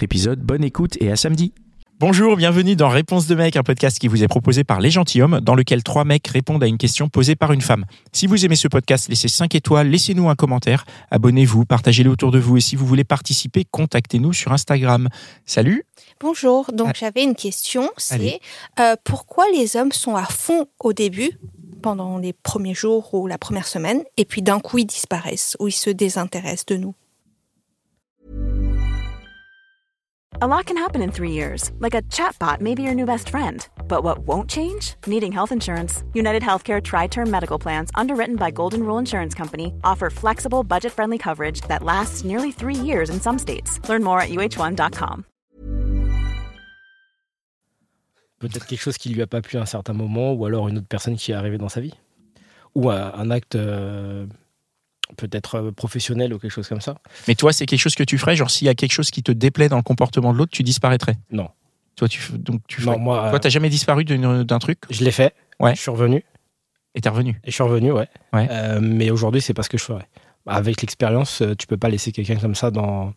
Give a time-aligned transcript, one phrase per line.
[0.00, 1.52] épisode, bonne écoute et à samedi.
[2.00, 5.40] Bonjour, bienvenue dans Réponse de mec, un podcast qui vous est proposé par Les Gentilhommes,
[5.40, 7.84] dans lequel trois mecs répondent à une question posée par une femme.
[8.12, 12.40] Si vous aimez ce podcast, laissez 5 étoiles, laissez-nous un commentaire, abonnez-vous, partagez-le autour de
[12.40, 15.08] vous et si vous voulez participer, contactez-nous sur Instagram.
[15.46, 15.84] Salut
[16.20, 16.98] Bonjour, donc Ah.
[16.98, 18.40] j'avais une question, c'est
[18.80, 21.30] euh, pourquoi les hommes sont à fond au début,
[21.82, 25.68] pendant les premiers jours ou la première semaine, et puis d'un coup ils disparaissent ou
[25.68, 26.94] ils se désintéressent de nous?
[30.42, 33.30] A lot can happen in three years, like a chatbot may be your new best
[33.30, 33.64] friend.
[33.86, 34.96] But what won't change?
[35.06, 36.02] Needing health insurance.
[36.14, 40.92] United Healthcare Tri Term Medical Plans, underwritten by Golden Rule Insurance Company, offer flexible, budget
[40.92, 43.78] friendly coverage that lasts nearly three years in some states.
[43.88, 45.24] Learn more at uh1.com.
[48.40, 50.78] peut-être quelque chose qui lui a pas plu à un certain moment, ou alors une
[50.78, 51.94] autre personne qui est arrivée dans sa vie,
[52.74, 54.26] ou un, acte euh,
[55.16, 56.96] peut-être euh, professionnel ou quelque chose comme ça.
[57.28, 59.22] Mais toi, c'est quelque chose que tu ferais, genre s'il y a quelque chose qui
[59.22, 61.14] te déplaît dans le comportement de l'autre, tu disparaîtrais?
[61.30, 61.48] Non.
[61.96, 64.78] Toi, tu, donc, tu Non, ferais- moi, Toi, euh, t'as jamais disparu d'une- d'un truc?
[64.90, 65.34] je l'ai fait.
[65.60, 65.74] Ouais.
[65.74, 66.24] Je suis revenu.
[66.94, 68.08] et t'es revenu Et je suis revenu, ouais.
[68.32, 68.48] Ouais.
[68.50, 70.06] Euh, mais aujourd'hui, c'est pas ce que je ferais.
[70.46, 73.12] Avec l'expérience, euh, tu peux pas laisser quelqu'un comme ça dans,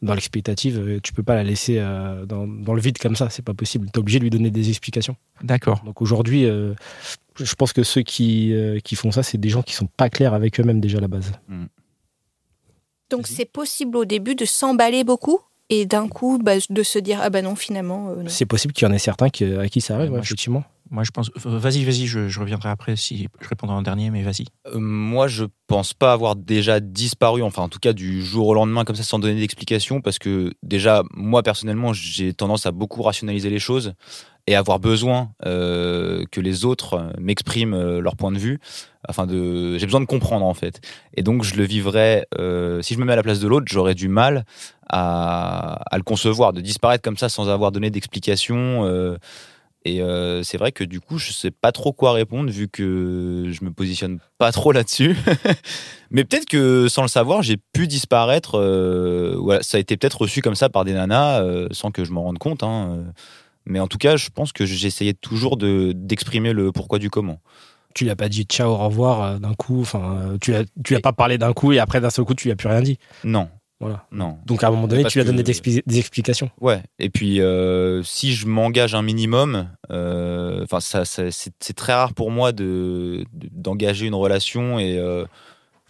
[0.00, 0.78] dans l'expectative.
[0.78, 3.30] euh, Tu peux pas la laisser euh, dans, dans le vide comme ça.
[3.30, 3.86] C'est pas possible.
[3.86, 5.16] Tu es obligé de lui donner des explications.
[5.42, 5.82] D'accord.
[5.84, 6.74] Donc aujourd'hui, euh,
[7.36, 10.08] je pense que ceux qui, euh, qui font ça, c'est des gens qui sont pas
[10.08, 11.32] clairs avec eux-mêmes déjà à la base.
[13.10, 15.40] Donc c'est possible au début de s'emballer beaucoup
[15.70, 18.24] et d'un coup bah, de se dire ah bah non finalement euh.
[18.28, 20.64] C'est possible qu'il y en ait certains qui, à qui ça arrive, Ouais, je- effectivement.
[20.90, 21.30] Moi, je pense.
[21.44, 24.46] euh, Vas-y, vas-y, je, reviendrai après si je répondrai en dernier, mais vas-y.
[24.66, 28.54] Euh, moi, je pense pas avoir déjà disparu, enfin en tout cas du jour au
[28.54, 33.02] lendemain comme ça sans donner d'explication, parce que déjà moi personnellement j'ai tendance à beaucoup
[33.02, 33.92] rationaliser les choses
[34.46, 38.60] et avoir besoin euh, que les autres m'expriment leur point de vue.
[39.26, 40.80] De, j'ai besoin de comprendre en fait.
[41.14, 42.26] Et donc je le vivrais.
[42.80, 44.46] si je me mets à la place de l'autre, j'aurais du mal
[44.88, 48.88] à, le concevoir, de disparaître comme ça sans avoir donné d'explication.
[49.88, 53.50] Et euh, c'est vrai que du coup, je sais pas trop quoi répondre vu que
[53.50, 55.16] je me positionne pas trop là-dessus.
[56.10, 58.58] Mais peut-être que sans le savoir, j'ai pu disparaître.
[58.58, 62.04] euh, voilà, ça a été peut-être reçu comme ça par des nanas euh, sans que
[62.04, 62.62] je m'en rende compte.
[62.62, 63.04] hein.
[63.66, 67.40] Mais en tout cas, je pense que j'essayais toujours de d'exprimer le pourquoi du comment.
[67.94, 69.80] Tu lui as pas dit ciao, au revoir d'un coup.
[69.80, 72.44] Enfin, tu l'as, tu l'as pas parlé d'un coup et après d'un seul coup, tu
[72.46, 72.98] lui as plus rien dit.
[73.24, 73.48] Non,
[73.80, 74.06] Voilà.
[74.10, 74.38] non.
[74.44, 76.50] Donc à un moment donné, tu lui as donné des, expli- des explications.
[76.60, 76.82] Ouais.
[76.98, 82.12] Et puis, euh, si je m'engage un minimum, euh, enfin, ça, ça- c'est très rare
[82.12, 85.24] pour moi de de- d'engager une relation et euh,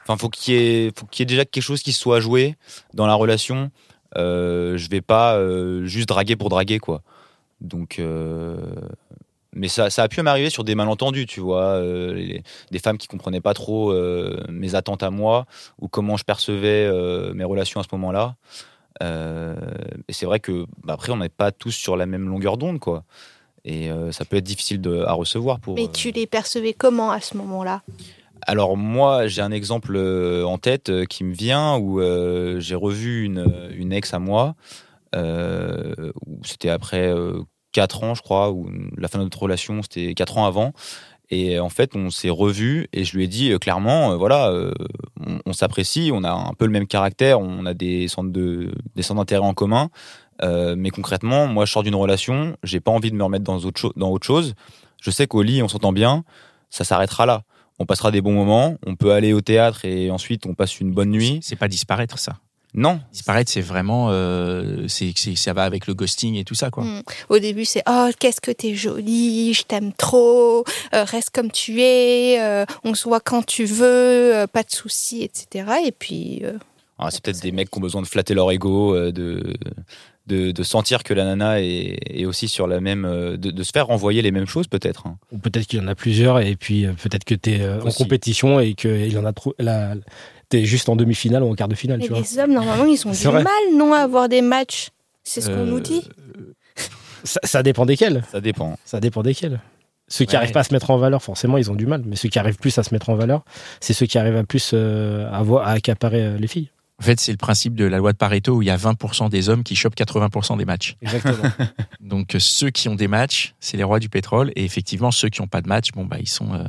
[0.02, 2.56] enfin, faut qu'il y ait, faut qu'il y ait déjà quelque chose qui soit joué
[2.92, 3.70] dans la relation.
[4.16, 5.38] Je vais pas
[5.84, 7.02] juste draguer pour draguer, quoi.
[7.62, 8.00] Donc,
[9.54, 12.98] mais ça, ça a pu m'arriver sur des malentendus, tu vois, euh, les- des femmes
[12.98, 15.46] qui comprenaient pas trop euh, mes attentes à moi
[15.80, 18.36] ou comment je percevais euh, mes relations à ce moment-là.
[19.00, 22.78] Et c'est vrai que bah, après, on n'est pas tous sur la même longueur d'onde,
[22.80, 23.04] quoi.
[23.64, 25.74] Et ça peut être difficile de, à recevoir pour.
[25.74, 27.82] Mais tu les percevais comment à ce moment-là?
[28.42, 32.00] Alors moi, j'ai un exemple en tête qui me vient où
[32.60, 34.54] j'ai revu une, une ex à moi.
[36.44, 37.12] C'était après
[37.78, 40.72] 4 ans, je crois, ou la fin de notre relation, c'était 4 ans avant.
[41.30, 44.48] Et en fait, on s'est revus et je lui ai dit euh, clairement, euh, voilà,
[44.50, 44.72] euh,
[45.24, 48.72] on, on s'apprécie, on a un peu le même caractère, on a des centres de,
[48.96, 49.90] des centres d'intérêt en commun.
[50.76, 53.80] Mais concrètement, moi, je sors d'une relation, j'ai pas envie de me remettre dans autre,
[53.80, 54.54] cho- dans autre chose.
[55.02, 56.24] Je sais qu'au lit, on s'entend bien,
[56.70, 57.42] ça s'arrêtera là.
[57.80, 60.92] On passera des bons moments, on peut aller au théâtre et ensuite on passe une
[60.92, 61.38] bonne nuit.
[61.42, 62.34] C'est pas disparaître, ça.
[62.74, 64.08] Non, Disparaître, c'est vraiment.
[64.10, 66.84] euh, c'est, ça va avec le ghosting et tout ça, quoi.
[66.84, 67.02] Mm.
[67.30, 70.64] Au début c'est oh qu'est-ce que t'es jolie, je t'aime trop,
[70.94, 74.70] euh, reste comme tu es, euh, on se voit quand tu veux, euh, pas de
[74.70, 75.66] soucis, etc.
[75.86, 76.58] Et puis euh,
[76.98, 79.54] Ah, c'est peut-être des mecs qui ont besoin de flatter leur ego, euh, de,
[80.28, 83.04] de, de sentir que la nana est, est aussi sur la même.
[83.04, 85.06] euh, de, de se faire renvoyer les mêmes choses, peut-être.
[85.06, 85.16] hein.
[85.32, 87.86] Ou peut-être qu'il y en a plusieurs et puis euh, peut-être que tu es en
[87.86, 87.96] Aussi.
[87.98, 89.54] compétition et qu'il y en a trop.
[89.58, 89.94] La,
[90.50, 92.22] T'es juste en demi-finale ou en quart de finale, mais tu vois.
[92.22, 93.42] les hommes normalement ils ont C'est du vrai.
[93.42, 94.88] mal non à avoir des matchs.
[95.24, 96.02] C'est ce qu'on Euh, nous dit.
[97.24, 98.22] Ça, ça dépend desquels.
[98.30, 98.78] Ça dépend.
[98.84, 99.60] Ça dépend desquels.
[100.10, 100.36] Ceux qui Ouais.
[100.36, 102.02] arrivent pas à se mettre en valeur, forcément, ils ont du mal.
[102.06, 103.44] Mais ceux qui arrivent plus à se mettre en valeur,
[103.80, 106.70] c'est ceux qui arrivent à plus euh, à, à accaparer euh, les filles.
[107.00, 109.28] En fait, c'est le principe de la loi de Pareto où il y a 20%
[109.30, 110.96] des hommes qui chopent 80% des matchs.
[111.00, 111.48] Exactement.
[112.00, 114.50] Donc euh, ceux qui ont des matchs, c'est les rois du pétrole.
[114.56, 116.64] Et effectivement, ceux qui n'ont pas de match, bon bah ils sont euh,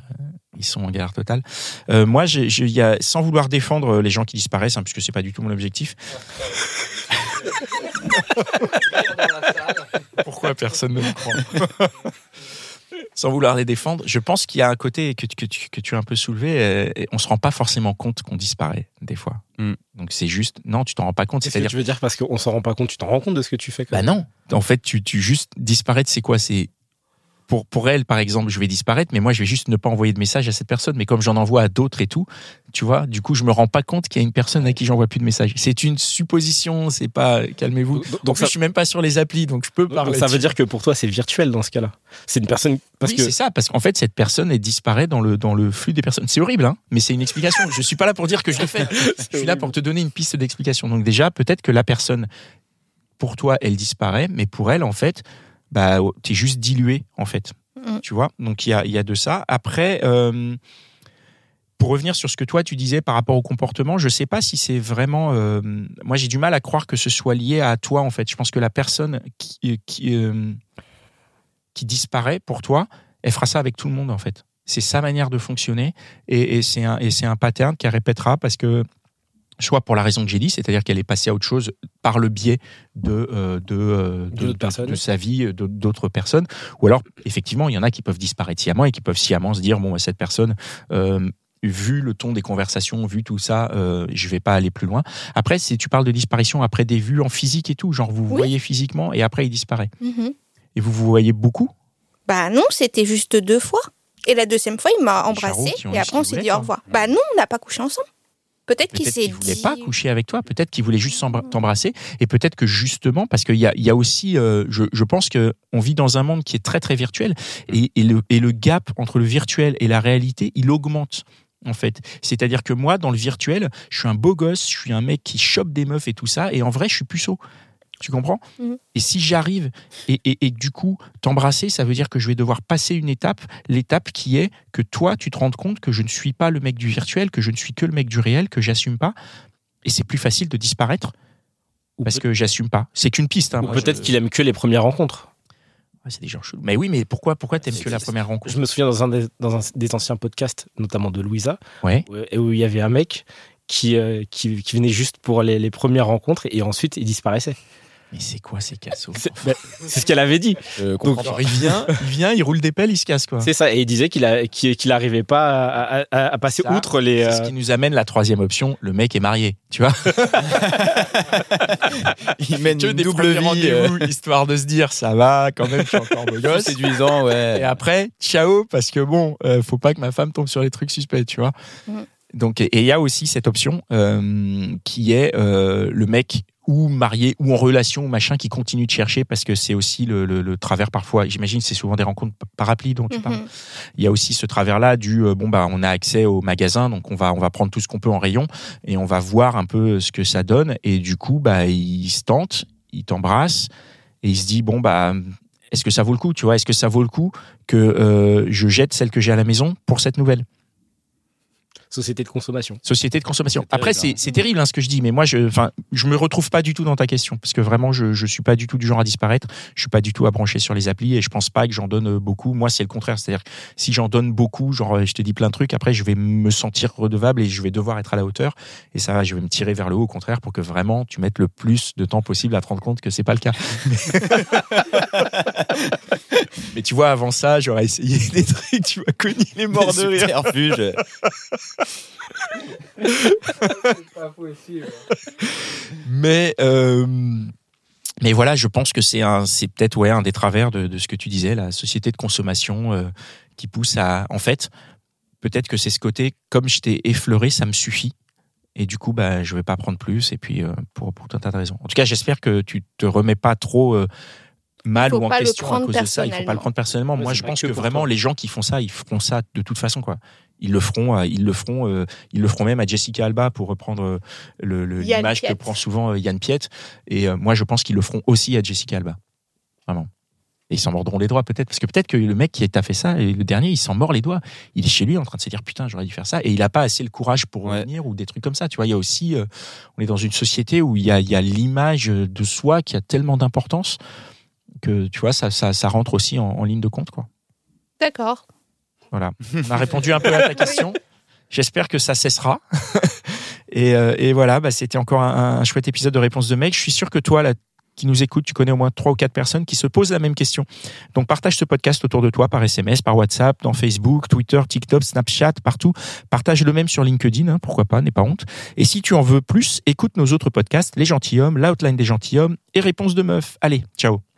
[0.57, 1.41] ils sont en galère totale.
[1.89, 4.83] Euh, moi, j'ai- j'ai- il y a, sans vouloir défendre les gens qui disparaissent, hein,
[4.83, 5.95] puisque c'est pas du tout mon objectif.
[10.23, 11.33] Pourquoi personne ne me croit?
[13.19, 15.69] Sans vouloir les défendre, je pense qu'il y a un côté que, tu- que, tu,
[15.69, 16.61] que tu as un peu soulevé.
[16.61, 19.41] euh, et on se rend pas forcément compte qu'on disparaît des fois.
[19.57, 19.73] Mm.
[19.95, 21.43] Donc c'est juste, non, tu t'en rends pas compte.
[21.43, 22.87] C'est ce que C'est-à-dire tu veux dire parce qu'on s'en rend pas compte.
[22.89, 23.83] Tu t'en rends compte de ce que tu fais.
[23.85, 24.25] quand bah non.
[24.53, 26.39] En fait, tu, tu juste disparaître, c'est quoi?
[26.39, 26.69] C'est
[27.49, 29.89] pour pour elle, par exemple, je vais disparaître, mais moi, je vais juste ne pas
[29.89, 30.95] envoyer de message à cette personne.
[30.95, 32.27] Mais comme j'en envoie à d'autres et tout,
[32.71, 34.73] tu vois, du coup, je me rends pas compte qu'il y a une personne à
[34.73, 35.53] qui j'envoie plus de messages.
[35.55, 36.91] C'est une supposition.
[36.91, 37.47] C'est pas.
[37.47, 37.95] Calmez-vous.
[37.95, 39.87] Donc, Donc, donc plus, ça, je suis même pas sur les applis, donc je peux
[39.87, 40.17] donc parler.
[40.17, 41.91] ça veut dire que pour toi, c'est virtuel dans ce cas-là.
[42.27, 45.07] C'est une personne parce oui, que c'est ça, parce qu'en fait, cette personne, elle disparaît
[45.07, 46.27] dans le, dans le flux des personnes.
[46.27, 47.63] C'est horrible, hein, mais c'est une explication.
[47.71, 48.85] Je suis pas là pour dire que je le fais.
[49.31, 50.89] Je suis là pour te donner une piste d'explication.
[50.89, 52.27] Donc, déjà, peut-être que la personne,
[53.17, 55.23] pour toi, elle disparaît, mais pour elle, en fait,
[55.71, 57.53] bah, tu es juste dilué, en fait.
[57.75, 57.99] Mm.
[58.01, 58.29] Tu vois?
[58.39, 59.45] Donc, il y a, y a de ça.
[59.47, 60.55] Après, euh,
[61.77, 64.41] pour revenir sur ce que toi, tu disais par rapport au comportement, je sais pas
[64.41, 65.33] si c'est vraiment.
[65.33, 65.61] euh,
[66.03, 68.29] moi, j'ai du mal à croire que ce soit lié à toi, en fait.
[68.29, 69.79] Je pense que la personne qui.
[69.85, 70.53] qui euh,
[71.73, 72.87] qui disparaît pour toi,
[73.23, 74.43] elle fera ça avec tout le monde en fait.
[74.65, 75.93] C'est sa manière de fonctionner
[76.27, 78.83] et, et c'est un, et c'est un pattern qu'elle répétera parce que
[79.59, 81.71] soit pour la raison que j'ai dit, c'est-à-dire qu'elle est passée à autre chose
[82.01, 82.57] par le biais
[82.95, 84.85] de, euh, de, euh, de, de- personnes.
[84.87, 86.45] de sa vie, euh, de- d'autres personnes,
[86.81, 89.53] ou alors effectivement il y en a qui peuvent disparaître sciemment et qui peuvent sciemment
[89.53, 90.55] se dire bon cette personne
[90.91, 91.29] euh,
[91.61, 95.03] vu le ton des conversations, vu tout ça, euh, je vais pas aller plus loin.
[95.35, 98.23] Après, si tu parles de disparition après des vues en physique et tout, genre vous
[98.23, 98.37] Oui.
[98.37, 99.89] voyez physiquement et après il disparaît.
[99.99, 100.31] Mhm.
[100.77, 101.69] Et vous vous voyez beaucoup?
[102.27, 103.81] Bah non, c'était juste deux fois.
[104.27, 106.81] Et la deuxième fois, il m'a embrassé et après on s'est dit au revoir.
[106.91, 108.07] Bah non, on n'a pas couché ensemble.
[108.69, 109.61] Peut-être qu'il Peut-être s'est qu'il voulait dit.
[109.63, 111.19] pas coucher avec toi, peut-être qu'il voulait juste
[111.49, 115.03] t'embrasser, et peut-être que justement, parce qu'il y a, y a aussi, euh, je, je
[115.03, 117.33] pense que on vit dans un monde qui est très très virtuel,
[117.73, 121.23] et, et le, et le gap entre le virtuel et la réalité, il augmente.
[121.65, 124.93] En fait, c'est-à-dire que moi, dans le virtuel, je suis un beau gosse, je suis
[124.93, 127.39] un mec qui chope des meufs et tout ça, et en vrai, je suis puceau.
[127.99, 128.39] Tu comprends?
[128.59, 128.77] Mhm.
[128.95, 129.71] Et si j'arrive
[130.07, 133.09] et, et, et du coup, t'embrasser, ça veut dire que je vais devoir passer une
[133.09, 136.49] étape, l'étape qui est que toi, tu te rendes compte que je ne suis pas
[136.49, 138.97] le mec du virtuel, que je ne suis que le mec du réel, que j'assume
[138.97, 139.13] pas.
[139.83, 141.11] Et c'est plus facile de disparaître
[141.97, 142.87] Ou parce que j'assume pas.
[142.93, 143.53] C'est qu'une piste.
[143.55, 143.61] hein.
[143.63, 145.27] ou peut-être je- qu'il aime que les premières rencontres.
[146.05, 146.61] Ouais, c'est des gens chelous.
[146.63, 148.53] Mais oui, mais pourquoi, pourquoi t'aimes que la première rencontre?
[148.53, 152.05] Je me souviens dans un des, dans un des anciens podcasts, notamment de Louisa, Ouais.
[152.37, 153.25] où, il y avait un mec
[153.67, 157.55] qui, euh, qui, qui venait juste pour les, les premières rencontres et ensuite il disparaissait.
[158.11, 159.31] Mais c'est quoi ces cassos C'est
[159.85, 160.55] c'est ce qu'elle avait dit.
[160.79, 161.35] Genre, pas.
[161.41, 163.39] il vient, il vient, il roule des pelles, il se casse quoi.
[163.39, 163.71] C'est ça.
[163.71, 167.01] Et il disait qu'il a- qu'il qu'il arrivait pas à, à- à passer Ça, outre
[167.01, 167.23] les.
[167.25, 168.77] Ce euh, qui nous amène la troisième option.
[168.81, 169.93] Le mec est marié, tu vois.
[172.49, 173.37] Il mène Que une des double vie.
[173.37, 173.41] euh,
[173.87, 176.63] rendez-vous, histoire de se dire ça va, quand même, je suis encore beau gosse.
[176.69, 177.63] séduisant, Et ouais.
[177.63, 180.91] après, ciao, parce que bon, euh, faut pas que ma femme tombe sur les trucs
[180.91, 181.51] suspects, tu vois.
[181.87, 182.05] Mhm.
[182.33, 186.87] Donc, et il y a aussi cette option euh, qui est euh, le mec ou
[186.87, 190.25] marié ou en relation ou machin qui continue de chercher parce que c'est aussi le,
[190.25, 191.25] le- le travers parfois.
[191.27, 193.23] J'imagine c'est souvent des rencontres par appli dont tu Mhm.
[193.23, 193.39] parles.
[193.97, 196.89] Il y a aussi ce travers-là du euh, bon bah on a accès au magasin
[196.91, 198.45] donc on va on va prendre tout ce qu'on peut en rayon
[198.85, 202.07] et on va voir un peu ce que ça donne et du coup bah il
[202.09, 203.67] se tente, il t'embrasse
[204.21, 205.13] et il se dit bon bah
[205.71, 206.55] est-ce que ça vaut le coup tu vois?
[206.55, 207.31] Est-ce que ça vaut le coup
[207.67, 210.45] que euh, je jette celle que j'ai à la maison pour cette nouvelle?
[211.89, 212.77] Société de consommation.
[212.81, 213.65] société de consommation.
[213.67, 215.71] C'est Après, terrible, c'est c'est terrible hein, ce que je dis, mais moi, je, enfin,
[215.91, 218.43] je me retrouve pas du tout dans ta question parce que vraiment, je, je suis
[218.43, 219.47] pas du tout du genre à disparaître.
[219.75, 221.73] Je suis pas du tout à brancher sur les applis et je pense pas que
[221.73, 222.53] j'en donne euh, beaucoup.
[222.53, 225.33] Moi, c'est le contraire, c'est-à-dire que si j'en donne beaucoup, genre, euh, je te dis
[225.33, 228.17] plein de trucs, après, je vais me sentir redevable et je vais devoir être à
[228.17, 228.53] la hauteur
[228.93, 231.05] et ça, va, je vais me tirer vers le haut au contraire pour que vraiment
[231.05, 233.39] tu mettes le plus de temps possible à te rendre compte que c'est pas le
[233.39, 233.51] cas.
[236.75, 240.05] mais tu vois, avant ça, j'aurais essayé des trucs, tu m'as connu les morts de
[240.05, 240.43] rire.
[246.07, 247.05] Mais, euh,
[248.21, 251.07] mais voilà, je pense que c'est un, peut-être ouais, un des travers de, de ce
[251.07, 253.03] que tu disais, la société de consommation euh,
[253.55, 254.25] qui pousse à.
[254.29, 254.69] En fait,
[255.41, 258.13] peut-être que c'est ce côté, comme je t'ai effleuré, ça me suffit.
[258.75, 260.31] Et du coup, bah, je vais pas prendre plus.
[260.31, 261.77] Et puis, euh, pour, pour tout un tas de raisons.
[261.81, 264.07] En tout cas, j'espère que tu te remets pas trop euh,
[264.85, 266.25] mal ou en question à cause de ça.
[266.25, 267.17] Il faut pas le prendre personnellement.
[267.17, 268.09] Moi, je pense que vraiment, toi.
[268.09, 270.17] les gens qui font ça, ils feront ça de toute façon, quoi.
[270.61, 273.49] Ils le feront, euh, ils le feront, euh, ils le feront même à Jessica Alba
[273.49, 274.19] pour reprendre euh,
[274.61, 276.69] le- le- Yann l'image que prend souvent Yann Piette.
[277.07, 279.15] Et euh, moi, je pense qu'ils le feront aussi à Jessica Alba.
[280.71, 281.67] Et ils s'en mordront les doigts peut-être.
[281.67, 283.95] Parce que peut-être que le mec qui t'a fait ça, et le dernier, il s'en
[283.95, 284.39] mord les doigts.
[284.75, 286.41] Il est chez lui en train de se dire putain, j'aurais dû faire ça.
[286.43, 287.79] Et il n'a pas assez le courage pour Ouais.
[287.79, 288.67] revenir ou des trucs comme ça.
[288.69, 289.45] Tu vois, il y a aussi, euh,
[289.97, 292.83] on est dans une société où il y a, il y a l'image de soi
[292.83, 293.97] qui a tellement d'importance
[294.79, 297.11] que tu vois, ça, ça, ça rentre aussi en, en ligne de compte.
[297.11, 297.27] Quoi.
[297.99, 298.45] D'accord.
[299.11, 299.31] Voilà.
[299.69, 300.93] On a répondu un peu à ta question.
[301.49, 302.61] J'espère que ça cessera.
[303.71, 306.75] et, euh, et voilà, bah, c'était encore un, un chouette épisode de Réponse de mec.
[306.75, 307.53] Je suis sûr que toi, là,
[307.99, 310.19] qui nous écoute, tu connais au moins trois ou quatre personnes qui se posent la
[310.19, 310.65] même question.
[311.13, 315.03] Donc partage ce podcast autour de toi par SMS, par WhatsApp, dans Facebook, Twitter, TikTok,
[315.03, 315.91] Snapchat, partout.
[316.29, 318.45] Partage le même sur LinkedIn, hein, pourquoi pas, n'aie pas honte.
[318.77, 322.55] Et si tu en veux plus, écoute nos autres podcasts, Les Gentilhommes, L'Outline des Gentilhommes
[322.73, 323.57] et Réponse de Meuf.
[323.61, 324.28] Allez, ciao